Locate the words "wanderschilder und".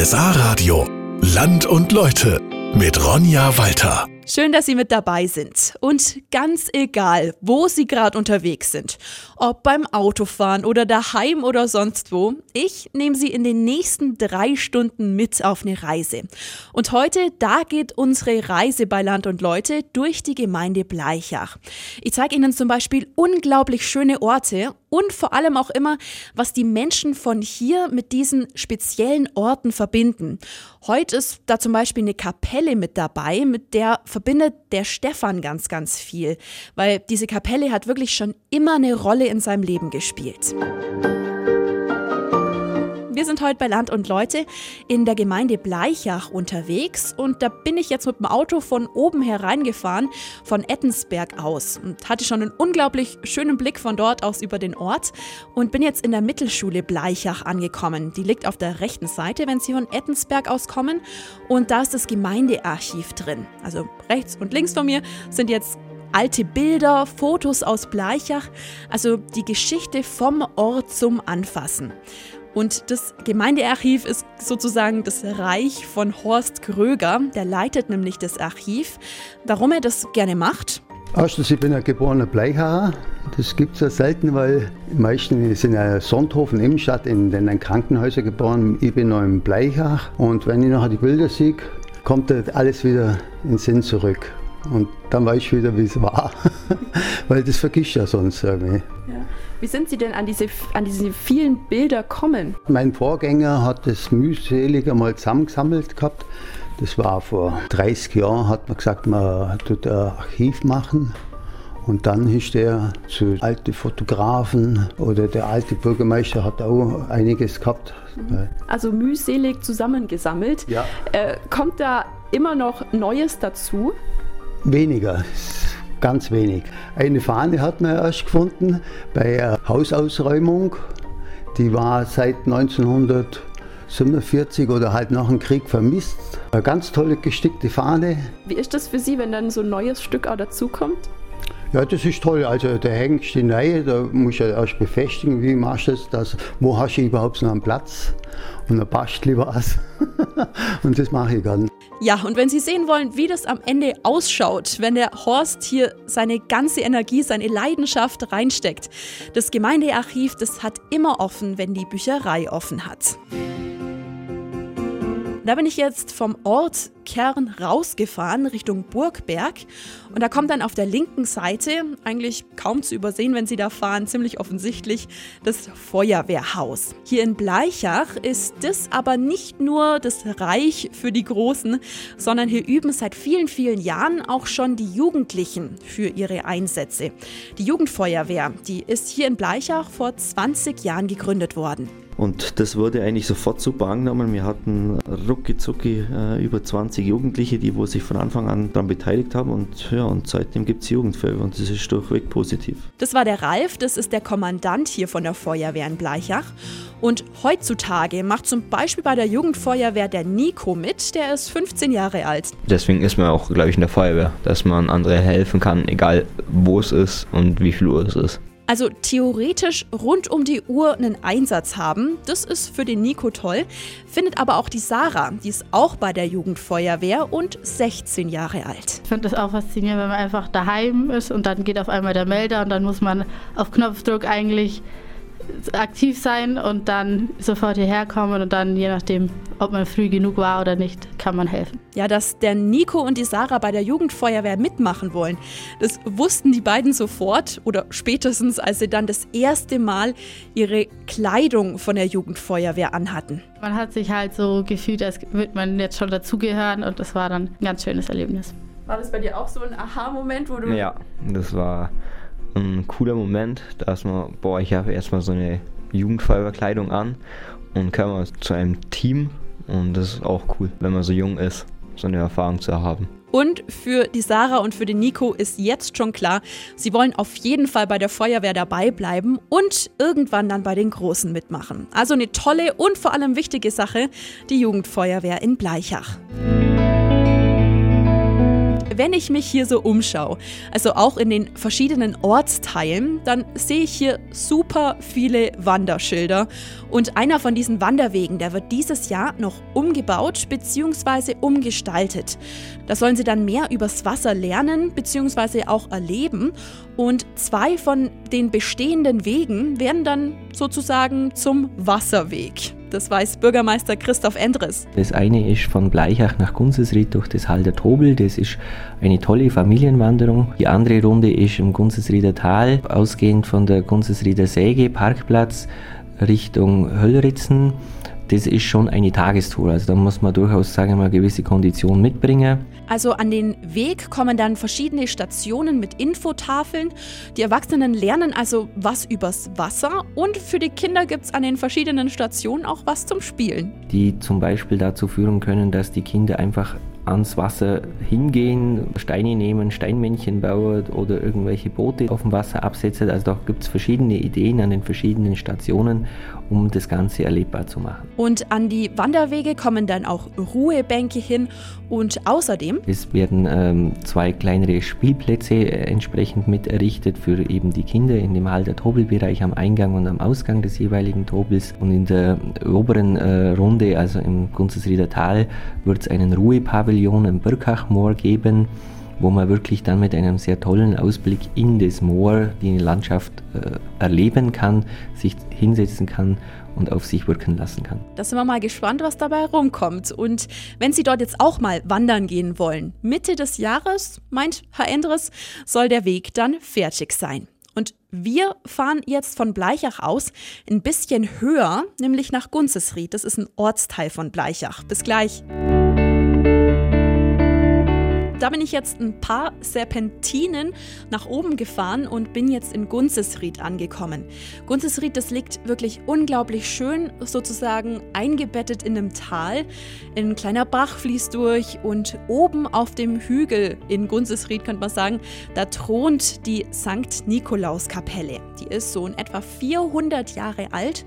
295.58-297.16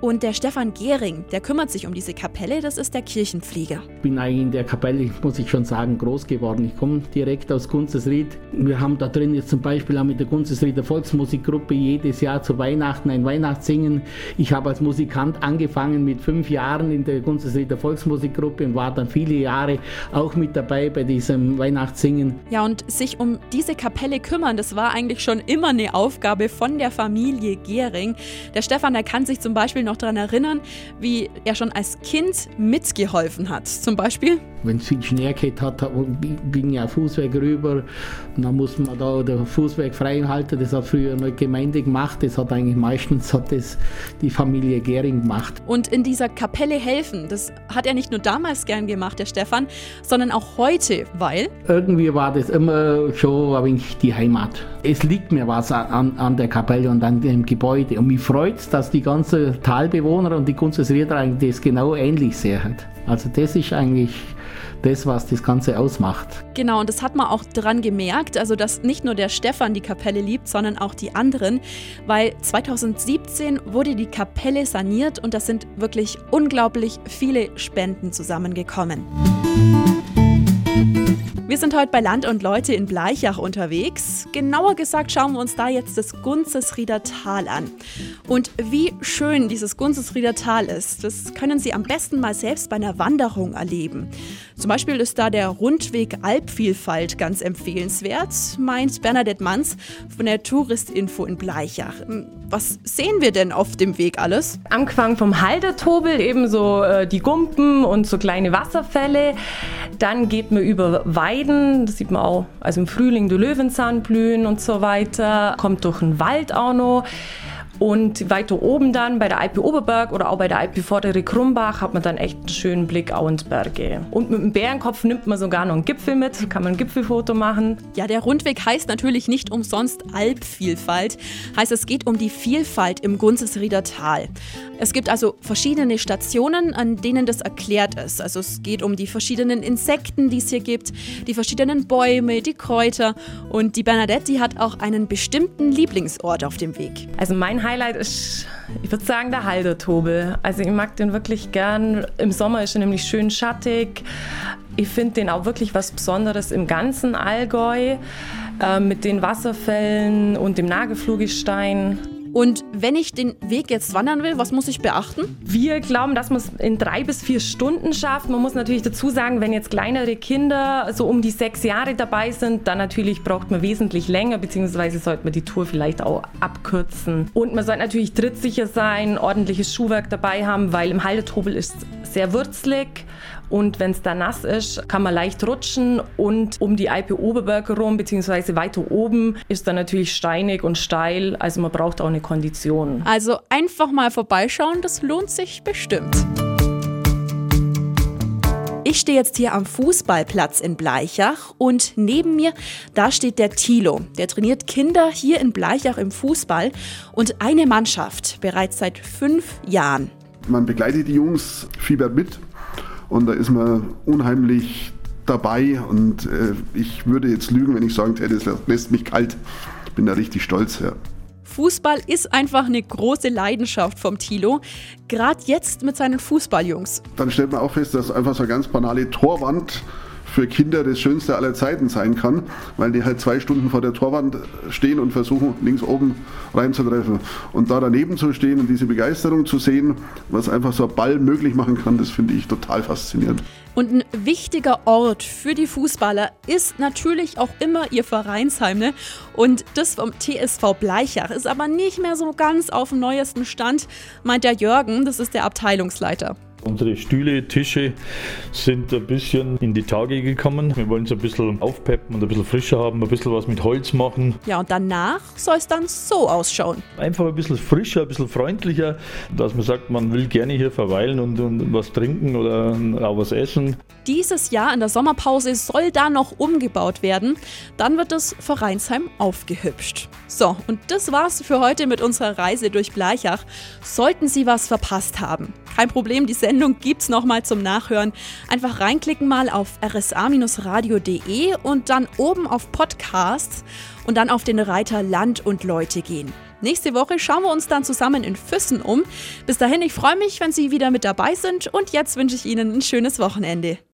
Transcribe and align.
und 0.00 0.22
der 0.22 0.32
Stefan 0.32 0.72
Gehring, 0.72 1.24
der 1.30 1.40
kümmert 1.40 1.70
sich 1.70 1.86
um 1.86 1.92
diese 1.92 2.14
Kapelle, 2.14 2.60
das 2.60 2.78
ist 2.78 2.94
der 2.94 3.02
Kirchenflieger. 3.02 3.82
Ich 3.96 4.02
bin 4.02 4.18
eigentlich 4.18 4.42
in 4.42 4.50
der 4.50 4.64
Kapelle, 4.64 5.10
muss 5.22 5.38
ich 5.38 5.50
schon 5.50 5.64
sagen, 5.64 5.98
groß 5.98 6.26
geworden. 6.26 6.64
Ich 6.64 6.76
komme 6.76 7.00
direkt 7.14 7.52
aus 7.52 7.68
Gunzesried. 7.68 8.38
Wir 8.52 8.80
haben 8.80 8.96
da 8.96 9.08
drin 9.08 9.34
jetzt 9.34 9.50
zum 9.50 9.60
Beispiel 9.60 9.98
auch 9.98 10.04
mit 10.04 10.18
der 10.18 10.26
Gunzesrieder 10.26 10.82
Volksmusikgruppe 10.82 11.74
jedes 11.74 12.20
Jahr 12.20 12.42
zu 12.42 12.56
Weihnachten 12.58 13.10
ein 13.10 13.24
Weihnachtssingen. 13.24 14.02
Ich 14.38 14.52
habe 14.52 14.70
als 14.70 14.80
Musikant 14.80 15.42
angefangen 15.42 16.04
mit 16.04 16.20
fünf 16.20 16.48
Jahren 16.48 16.90
in 16.90 17.04
der 17.04 17.20
Gunzesrieder 17.20 17.76
Volksmusikgruppe 17.76 18.64
und 18.64 18.74
war 18.74 18.94
dann 18.94 19.06
viele 19.08 19.34
Jahre 19.34 19.78
auch 20.12 20.34
mit 20.34 20.56
dabei 20.56 20.88
bei 20.88 21.04
diesem 21.04 21.58
Weihnachtssingen. 21.58 22.36
Ja, 22.50 22.64
und 22.64 22.90
sich 22.90 23.20
um 23.20 23.38
diese 23.52 23.74
Kapelle 23.74 24.20
kümmern, 24.20 24.56
das 24.56 24.74
war 24.74 24.92
eigentlich 24.92 25.20
schon 25.20 25.40
immer 25.40 25.68
eine 25.68 25.94
Aufgabe 25.94 26.48
von 26.48 26.78
der 26.78 26.90
Familie 26.90 27.56
Gehring. 27.56 28.14
Der 28.54 28.62
Stefan, 28.62 28.94
der 28.94 29.02
kann 29.02 29.26
sich 29.26 29.40
zum 29.40 29.52
Beispiel 29.54 29.82
noch 29.82 29.89
noch 29.90 29.96
daran 29.96 30.16
erinnern, 30.16 30.60
wie 31.00 31.28
er 31.44 31.54
schon 31.54 31.72
als 31.72 31.98
Kind 32.00 32.48
mitgeholfen 32.58 33.48
hat. 33.48 33.66
Zum 33.66 33.96
Beispiel? 33.96 34.38
Wenn 34.62 34.76
es 34.76 34.88
viel 34.88 35.02
Schnee 35.02 35.32
gehabt 35.32 35.82
hat, 35.82 35.90
ging 36.52 36.70
ja 36.70 36.86
Fußweg 36.86 37.34
rüber 37.34 37.82
und 38.36 38.44
dann 38.44 38.56
musste 38.56 38.82
man 38.82 38.98
da 38.98 39.22
den 39.22 39.46
Fußweg 39.46 39.94
frei 39.94 40.20
halten. 40.22 40.58
Das 40.58 40.72
hat 40.74 40.84
früher 40.84 41.12
eine 41.12 41.32
Gemeinde 41.32 41.82
gemacht. 41.82 42.22
Das 42.22 42.36
hat 42.36 42.52
eigentlich 42.52 42.76
meistens 42.76 43.32
hat 43.32 43.50
das 43.50 43.78
die 44.20 44.28
Familie 44.28 44.80
Gering 44.80 45.22
gemacht. 45.22 45.54
Und 45.66 45.88
in 45.88 46.02
dieser 46.02 46.28
Kapelle 46.28 46.74
helfen, 46.74 47.26
das 47.28 47.52
hat 47.74 47.86
er 47.86 47.94
nicht 47.94 48.10
nur 48.10 48.20
damals 48.20 48.66
gern 48.66 48.86
gemacht, 48.86 49.18
der 49.18 49.26
Stefan, 49.26 49.66
sondern 50.02 50.30
auch 50.30 50.58
heute, 50.58 51.04
weil? 51.14 51.48
Irgendwie 51.66 52.12
war 52.12 52.32
das 52.32 52.50
immer 52.50 53.12
schon 53.14 53.56
ein 53.56 53.64
wenig 53.64 53.96
die 53.96 54.14
Heimat. 54.14 54.66
Es 54.82 55.02
liegt 55.02 55.32
mir 55.32 55.46
was 55.46 55.72
an, 55.72 56.18
an 56.18 56.36
der 56.36 56.48
Kapelle 56.48 56.90
und 56.90 57.02
an 57.02 57.20
dem 57.20 57.46
Gebäude. 57.46 57.98
Und 57.98 58.08
mich 58.08 58.20
freut 58.20 58.58
es, 58.58 58.68
dass 58.68 58.90
die 58.90 59.00
ganze 59.00 59.58
Tal 59.62 59.79
Talbewohner 59.80 60.36
und 60.36 60.46
die 60.46 60.52
Kunstesrieder 60.52 61.16
eigentlich 61.16 61.52
das 61.52 61.62
genau 61.62 61.94
ähnlich 61.94 62.36
sehen. 62.36 62.76
Also 63.06 63.30
das 63.34 63.56
ist 63.56 63.72
eigentlich 63.72 64.10
das, 64.82 65.06
was 65.06 65.26
das 65.26 65.42
Ganze 65.42 65.78
ausmacht. 65.78 66.28
Genau, 66.52 66.80
und 66.80 66.88
das 66.90 67.00
hat 67.00 67.16
man 67.16 67.28
auch 67.28 67.44
dran 67.44 67.80
gemerkt, 67.80 68.36
also 68.36 68.56
dass 68.56 68.82
nicht 68.82 69.04
nur 69.04 69.14
der 69.14 69.30
Stefan 69.30 69.72
die 69.72 69.80
Kapelle 69.80 70.20
liebt, 70.20 70.48
sondern 70.48 70.76
auch 70.76 70.94
die 70.94 71.14
anderen, 71.14 71.60
weil 72.06 72.34
2017 72.42 73.60
wurde 73.64 73.94
die 73.94 74.06
Kapelle 74.06 74.66
saniert 74.66 75.18
und 75.18 75.32
da 75.32 75.40
sind 75.40 75.66
wirklich 75.76 76.18
unglaublich 76.30 76.98
viele 77.06 77.48
Spenden 77.56 78.12
zusammengekommen. 78.12 79.02
Wir 81.50 81.58
sind 81.58 81.74
heute 81.74 81.90
bei 81.90 82.00
Land 82.00 82.26
und 82.26 82.44
Leute 82.44 82.74
in 82.74 82.86
Bleichach 82.86 83.36
unterwegs. 83.36 84.28
Genauer 84.30 84.76
gesagt 84.76 85.10
schauen 85.10 85.32
wir 85.32 85.40
uns 85.40 85.56
da 85.56 85.68
jetzt 85.68 85.98
das 85.98 86.22
Gunzesrieder 86.22 87.02
Tal 87.02 87.48
an. 87.48 87.72
Und 88.28 88.52
wie 88.62 88.94
schön 89.00 89.48
dieses 89.48 89.76
Gunzesrieder 89.76 90.36
Tal 90.36 90.66
ist, 90.66 91.02
das 91.02 91.34
können 91.34 91.58
Sie 91.58 91.72
am 91.72 91.82
besten 91.82 92.20
mal 92.20 92.34
selbst 92.34 92.70
bei 92.70 92.76
einer 92.76 93.00
Wanderung 93.00 93.54
erleben. 93.54 94.08
Zum 94.56 94.68
Beispiel 94.68 95.00
ist 95.00 95.18
da 95.18 95.28
der 95.28 95.48
Rundweg 95.48 96.18
Alpvielfalt 96.22 97.18
ganz 97.18 97.40
empfehlenswert, 97.40 98.32
meint 98.56 99.02
Bernadette 99.02 99.42
Manns 99.42 99.76
von 100.16 100.26
der 100.26 100.44
Touristinfo 100.44 101.24
in 101.24 101.36
Bleichach. 101.36 101.94
Was 102.50 102.80
sehen 102.82 103.20
wir 103.20 103.30
denn 103.30 103.52
auf 103.52 103.76
dem 103.76 103.96
Weg 103.96 104.18
alles? 104.18 104.58
Angefangen 104.70 105.16
vom 105.16 105.40
Haldertobel, 105.40 106.20
ebenso 106.20 106.82
äh, 106.82 107.06
die 107.06 107.20
Gumpen 107.20 107.84
und 107.84 108.06
so 108.06 108.18
kleine 108.18 108.52
Wasserfälle. 108.52 109.34
Dann 109.98 110.28
geht 110.28 110.50
man 110.50 110.62
über 110.62 111.02
Weiden 111.04 111.30
Weiden, 111.50 111.86
das 111.86 111.96
sieht 111.96 112.10
man 112.10 112.22
auch, 112.22 112.46
also 112.60 112.80
im 112.80 112.86
Frühling 112.86 113.28
die 113.28 113.36
Löwenzahn 113.36 114.02
blühen 114.02 114.46
und 114.46 114.60
so 114.60 114.80
weiter, 114.80 115.54
kommt 115.58 115.84
durch 115.84 116.00
den 116.00 116.18
Wald 116.18 116.54
auch 116.54 116.72
noch. 116.72 117.04
Und 117.80 118.28
weiter 118.28 118.62
oben 118.62 118.92
dann 118.92 119.18
bei 119.18 119.28
der 119.28 119.42
IP 119.42 119.58
Oberberg 119.58 120.12
oder 120.12 120.30
auch 120.30 120.36
bei 120.36 120.48
der 120.48 120.62
IP 120.64 120.84
Vordere 120.84 121.22
Krumbach 121.22 121.80
hat 121.80 121.94
man 121.94 122.02
dann 122.02 122.18
echt 122.18 122.36
einen 122.36 122.48
schönen 122.48 122.86
Blick 122.86 123.10
auf 123.10 123.26
ins 123.26 123.42
Berge. 123.42 124.02
Und 124.10 124.30
mit 124.30 124.38
dem 124.38 124.52
Bärenkopf 124.52 125.02
nimmt 125.02 125.26
man 125.26 125.38
sogar 125.38 125.64
noch 125.64 125.72
einen 125.72 125.86
Gipfel 125.86 126.14
mit, 126.14 126.50
kann 126.50 126.62
man 126.62 126.74
ein 126.74 126.76
Gipfelfoto 126.76 127.32
machen. 127.32 127.78
Ja, 127.96 128.06
der 128.06 128.20
Rundweg 128.20 128.64
heißt 128.64 128.88
natürlich 128.88 129.28
nicht 129.28 129.50
umsonst 129.50 130.04
Alpvielfalt. 130.12 131.16
Heißt, 131.56 131.72
es 131.72 131.86
geht 131.86 132.06
um 132.06 132.18
die 132.18 132.28
Vielfalt 132.28 133.00
im 133.00 133.16
Gunzesrieder 133.16 133.82
Tal. 133.82 134.28
Es 134.78 134.92
gibt 134.92 135.08
also 135.08 135.36
verschiedene 135.40 135.98
Stationen, 135.98 136.74
an 136.74 136.96
denen 136.96 137.24
das 137.24 137.40
erklärt 137.40 137.94
ist. 137.94 138.20
Also 138.20 138.40
es 138.40 138.62
geht 138.62 138.82
um 138.82 138.96
die 138.96 139.06
verschiedenen 139.06 139.62
Insekten, 139.62 140.28
die 140.28 140.38
es 140.38 140.50
hier 140.50 140.60
gibt, 140.60 140.92
die 141.26 141.34
verschiedenen 141.34 141.86
Bäume, 141.86 142.42
die 142.42 142.54
Kräuter. 142.54 143.14
Und 143.50 143.76
die 143.76 143.82
Bernadette, 143.82 144.24
die 144.24 144.40
hat 144.40 144.58
auch 144.58 144.78
einen 144.80 145.06
bestimmten 145.06 145.72
Lieblingsort 145.72 146.44
auf 146.44 146.58
dem 146.58 146.76
Weg. 146.78 147.08
Also 147.16 147.34
mein 147.34 147.62
Highlight 147.70 147.94
ist, 147.94 148.46
ich 148.82 148.90
würde 148.90 149.04
sagen, 149.04 149.30
der 149.30 149.44
Haldertobel. 149.44 150.36
Also 150.42 150.62
ich 150.62 150.70
mag 150.70 150.96
den 150.96 151.12
wirklich 151.12 151.52
gern. 151.52 152.04
Im 152.18 152.32
Sommer 152.32 152.64
ist 152.64 152.74
er 152.74 152.80
nämlich 152.80 153.04
schön 153.04 153.30
schattig. 153.30 154.02
Ich 154.74 154.88
finde 154.88 155.14
den 155.14 155.30
auch 155.30 155.44
wirklich 155.44 155.72
was 155.72 155.92
Besonderes 155.92 156.50
im 156.50 156.66
ganzen 156.66 157.14
Allgäu 157.14 157.96
äh, 158.60 158.80
mit 158.80 159.04
den 159.04 159.22
Wasserfällen 159.22 160.36
und 160.36 160.58
dem 160.58 160.66
Nagelfluhgestein. 160.66 161.98
Und 162.32 162.64
wenn 162.72 162.94
ich 162.94 163.12
den 163.12 163.34
Weg 163.40 163.70
jetzt 163.70 163.92
wandern 163.92 164.22
will, 164.22 164.38
was 164.38 164.52
muss 164.52 164.68
ich 164.68 164.80
beachten? 164.80 165.36
Wir 165.40 165.80
glauben, 165.80 166.14
dass 166.14 166.30
man 166.30 166.36
es 166.38 166.50
in 166.58 166.78
drei 166.78 167.02
bis 167.02 167.22
vier 167.22 167.40
Stunden 167.40 167.92
schafft. 167.92 168.28
Man 168.28 168.40
muss 168.40 168.54
natürlich 168.54 168.82
dazu 168.82 169.10
sagen, 169.10 169.40
wenn 169.40 169.52
jetzt 169.52 169.70
kleinere 169.70 170.14
Kinder 170.16 170.90
so 170.94 171.06
um 171.06 171.22
die 171.22 171.30
sechs 171.30 171.64
Jahre 171.64 171.94
dabei 171.94 172.30
sind, 172.30 172.68
dann 172.68 172.78
natürlich 172.78 173.24
braucht 173.24 173.50
man 173.50 173.62
wesentlich 173.62 174.06
länger, 174.06 174.38
beziehungsweise 174.38 174.98
sollte 175.00 175.24
man 175.24 175.32
die 175.32 175.42
Tour 175.42 175.66
vielleicht 175.66 176.02
auch 176.02 176.22
abkürzen. 176.38 177.30
Und 177.34 177.54
man 177.54 177.64
sollte 177.64 177.80
natürlich 177.80 178.12
trittsicher 178.12 178.68
sein, 178.68 179.18
ordentliches 179.18 179.74
Schuhwerk 179.74 180.08
dabei 180.08 180.46
haben, 180.46 180.72
weil 180.72 180.90
im 180.90 181.02
Haldetrubel 181.02 181.56
ist 181.56 181.74
sehr 182.04 182.32
würzlig 182.32 183.04
und 183.50 183.80
wenn 183.80 183.90
es 183.90 184.00
da 184.02 184.14
nass 184.14 184.44
ist, 184.44 184.88
kann 184.88 185.02
man 185.02 185.12
leicht 185.12 185.46
rutschen 185.46 186.00
und 186.16 186.60
um 186.60 186.76
die 186.76 186.88
Alpe 186.88 187.20
Oberberge 187.20 187.76
rum, 187.76 187.96
beziehungsweise 187.96 188.56
weiter 188.56 188.90
oben, 188.90 189.36
ist 189.48 189.66
dann 189.66 189.74
natürlich 189.74 190.14
steinig 190.14 190.62
und 190.64 190.78
steil, 190.78 191.36
also 191.36 191.60
man 191.60 191.70
braucht 191.70 192.00
auch 192.00 192.06
eine 192.06 192.20
Kondition. 192.20 193.02
Also 193.04 193.38
einfach 193.48 193.90
mal 193.90 194.10
vorbeischauen, 194.10 194.80
das 194.80 195.02
lohnt 195.02 195.30
sich 195.30 195.62
bestimmt. 195.62 196.16
Ich 198.84 198.98
stehe 198.98 199.18
jetzt 199.18 199.36
hier 199.36 199.52
am 199.52 199.66
Fußballplatz 199.66 200.60
in 200.60 200.74
Bleichach 200.74 201.54
und 201.58 201.92
neben 201.96 202.34
mir, 202.34 202.52
da 202.94 203.12
steht 203.12 203.38
der 203.38 203.50
Thilo. 203.50 204.00
Der 204.18 204.26
trainiert 204.26 204.66
Kinder 204.66 205.10
hier 205.12 205.40
in 205.40 205.52
Bleichach 205.52 205.98
im 205.98 206.10
Fußball 206.10 206.72
und 207.12 207.40
eine 207.40 207.66
Mannschaft 207.66 208.40
bereits 208.40 208.78
seit 208.78 208.98
fünf 208.98 209.60
Jahren. 209.66 210.10
Man 210.48 210.66
begleitet 210.66 211.06
die 211.06 211.14
Jungs, 211.14 211.68
fiebert 211.78 212.14
mit 212.14 212.40
und 213.10 213.26
da 213.26 213.32
ist 213.32 213.50
man 213.50 213.94
unheimlich 214.06 214.92
dabei 215.26 215.80
und 215.80 216.26
äh, 216.26 216.54
ich 216.74 217.06
würde 217.06 217.28
jetzt 217.28 217.50
lügen, 217.50 217.74
wenn 217.74 217.82
ich 217.82 217.94
sagen 217.94 218.16
hätte, 218.16 218.34
es 218.34 218.44
lässt 218.66 218.90
mich 218.90 219.04
kalt. 219.04 219.36
Bin 219.94 220.06
da 220.06 220.14
richtig 220.14 220.42
stolz. 220.42 220.80
Ja. 220.80 220.92
Fußball 221.44 221.98
ist 222.06 222.32
einfach 222.32 222.66
eine 222.66 222.82
große 222.82 223.28
Leidenschaft 223.28 223.98
vom 223.98 224.18
Tilo, 224.18 224.60
gerade 225.08 225.40
jetzt 225.46 225.82
mit 225.82 225.96
seinen 225.96 226.20
Fußballjungs. 226.20 227.02
Dann 227.16 227.30
stellt 227.30 227.52
man 227.52 227.60
auch 227.60 227.72
fest, 227.72 227.94
dass 227.94 228.10
einfach 228.10 228.34
so 228.34 228.44
eine 228.44 228.48
ganz 228.48 228.68
banale 228.68 229.10
Torwand 229.10 229.82
für 230.32 230.46
Kinder 230.46 230.84
das 230.84 230.98
Schönste 230.98 231.36
aller 231.36 231.54
Zeiten 231.54 231.88
sein 231.88 232.14
kann, 232.14 232.44
weil 232.76 232.92
die 232.92 233.04
halt 233.04 233.20
zwei 233.20 233.40
Stunden 233.40 233.70
vor 233.70 233.80
der 233.80 233.92
Torwand 233.92 234.36
stehen 234.70 234.98
und 234.98 235.12
versuchen, 235.12 235.54
links 235.62 235.82
oben 235.82 236.14
reinzutreffen. 236.54 237.20
Und 237.52 237.70
da 237.70 237.80
daneben 237.80 238.16
zu 238.16 238.32
stehen 238.32 238.60
und 238.60 238.68
diese 238.68 238.86
Begeisterung 238.86 239.46
zu 239.46 239.58
sehen, 239.58 239.96
was 240.28 240.48
einfach 240.48 240.72
so 240.72 240.88
ein 240.88 240.94
Ball 240.94 241.18
möglich 241.18 241.54
machen 241.54 241.76
kann, 241.76 241.98
das 241.98 242.10
finde 242.10 242.34
ich 242.34 242.46
total 242.46 242.82
faszinierend. 242.82 243.42
Und 243.74 243.92
ein 243.92 244.04
wichtiger 244.12 244.80
Ort 244.84 245.22
für 245.22 245.54
die 245.54 245.66
Fußballer 245.66 246.32
ist 246.46 246.78
natürlich 246.78 247.38
auch 247.38 247.50
immer 247.60 247.92
ihr 247.92 248.04
Vereinsheim. 248.04 248.78
Ne? 248.78 248.94
Und 249.34 249.64
das 249.74 249.94
vom 249.94 250.12
TSV 250.18 250.74
Bleichach 250.78 251.30
ist 251.30 251.46
aber 251.46 251.68
nicht 251.68 252.00
mehr 252.00 252.16
so 252.16 252.32
ganz 252.32 252.70
auf 252.70 252.90
dem 252.90 253.00
neuesten 253.00 253.44
Stand, 253.44 253.86
meint 254.24 254.44
der 254.44 254.54
Jürgen, 254.54 255.04
das 255.04 255.20
ist 255.20 255.34
der 255.34 255.44
Abteilungsleiter. 255.44 256.36
Unsere 256.64 256.96
Stühle, 256.96 257.48
Tische 257.48 257.92
sind 258.52 258.92
ein 258.92 259.06
bisschen 259.06 259.56
in 259.58 259.72
die 259.72 259.82
Tage 259.82 260.22
gekommen. 260.22 260.76
Wir 260.76 260.88
wollen 260.88 261.04
es 261.04 261.12
ein 261.12 261.18
bisschen 261.18 261.60
aufpeppen 261.62 262.14
und 262.14 262.22
ein 262.22 262.28
bisschen 262.28 262.44
frischer 262.44 262.78
haben, 262.78 263.02
ein 263.02 263.08
bisschen 263.08 263.32
was 263.32 263.46
mit 263.46 263.64
Holz 263.64 263.92
machen. 263.92 264.34
Ja, 264.46 264.60
und 264.60 264.70
danach 264.70 265.20
soll 265.36 265.56
es 265.56 265.66
dann 265.66 265.88
so 265.88 266.28
ausschauen. 266.28 266.82
Einfach 266.98 267.26
ein 267.26 267.34
bisschen 267.34 267.56
frischer, 267.56 268.02
ein 268.02 268.08
bisschen 268.08 268.28
freundlicher, 268.28 268.98
dass 269.36 269.54
man 269.54 269.62
sagt, 269.62 269.90
man 269.90 270.12
will 270.12 270.26
gerne 270.26 270.52
hier 270.52 270.70
verweilen 270.70 271.18
und, 271.18 271.40
und 271.40 271.72
was 271.72 271.92
trinken 271.92 272.36
oder 272.36 272.76
auch 273.06 273.16
was 273.16 273.32
essen. 273.32 273.76
Dieses 274.06 274.50
Jahr 274.50 274.74
in 274.74 274.80
der 274.80 274.88
Sommerpause 274.88 275.54
soll 275.54 275.90
da 275.90 276.10
noch 276.10 276.38
umgebaut 276.38 277.02
werden. 277.02 277.36
Dann 277.76 277.96
wird 277.96 278.12
das 278.12 278.34
Vereinsheim 278.38 279.08
aufgehübscht. 279.18 280.08
So, 280.26 280.56
und 280.66 280.78
das 280.88 281.10
war's 281.10 281.42
für 281.42 281.60
heute 281.60 281.86
mit 281.86 282.00
unserer 282.00 282.38
Reise 282.38 282.70
durch 282.70 282.92
Bleichach. 282.92 283.44
Sollten 283.82 284.28
Sie 284.28 284.46
was 284.46 284.68
verpasst 284.68 285.20
haben, 285.20 285.52
kein 285.76 285.88
Problem, 285.88 286.26
die 286.26 286.34
Sendung 286.50 286.80
gibt's 286.80 287.08
nochmal 287.08 287.44
zum 287.44 287.62
Nachhören. 287.62 288.12
Einfach 288.48 288.80
reinklicken 288.80 289.28
mal 289.28 289.48
auf 289.48 289.78
rsa-radio.de 289.84 291.54
und 291.62 291.90
dann 291.90 292.08
oben 292.16 292.48
auf 292.48 292.72
Podcasts 292.72 293.62
und 294.04 294.16
dann 294.16 294.30
auf 294.30 294.42
den 294.42 294.58
Reiter 294.58 295.04
Land 295.04 295.46
und 295.46 295.62
Leute 295.62 296.02
gehen. 296.02 296.32
Nächste 296.60 296.92
Woche 296.92 297.20
schauen 297.20 297.44
wir 297.44 297.52
uns 297.52 297.68
dann 297.68 297.84
zusammen 297.84 298.24
in 298.24 298.34
Füssen 298.34 298.82
um. 298.82 299.04
Bis 299.46 299.58
dahin, 299.58 299.80
ich 299.80 299.92
freue 299.92 300.16
mich, 300.16 300.40
wenn 300.40 300.50
Sie 300.50 300.72
wieder 300.72 300.90
mit 300.90 301.04
dabei 301.04 301.36
sind 301.36 301.72
und 301.72 301.90
jetzt 301.90 302.16
wünsche 302.16 302.34
ich 302.34 302.44
Ihnen 302.44 302.74
ein 302.74 302.82
schönes 302.82 303.20
Wochenende. 303.20 303.78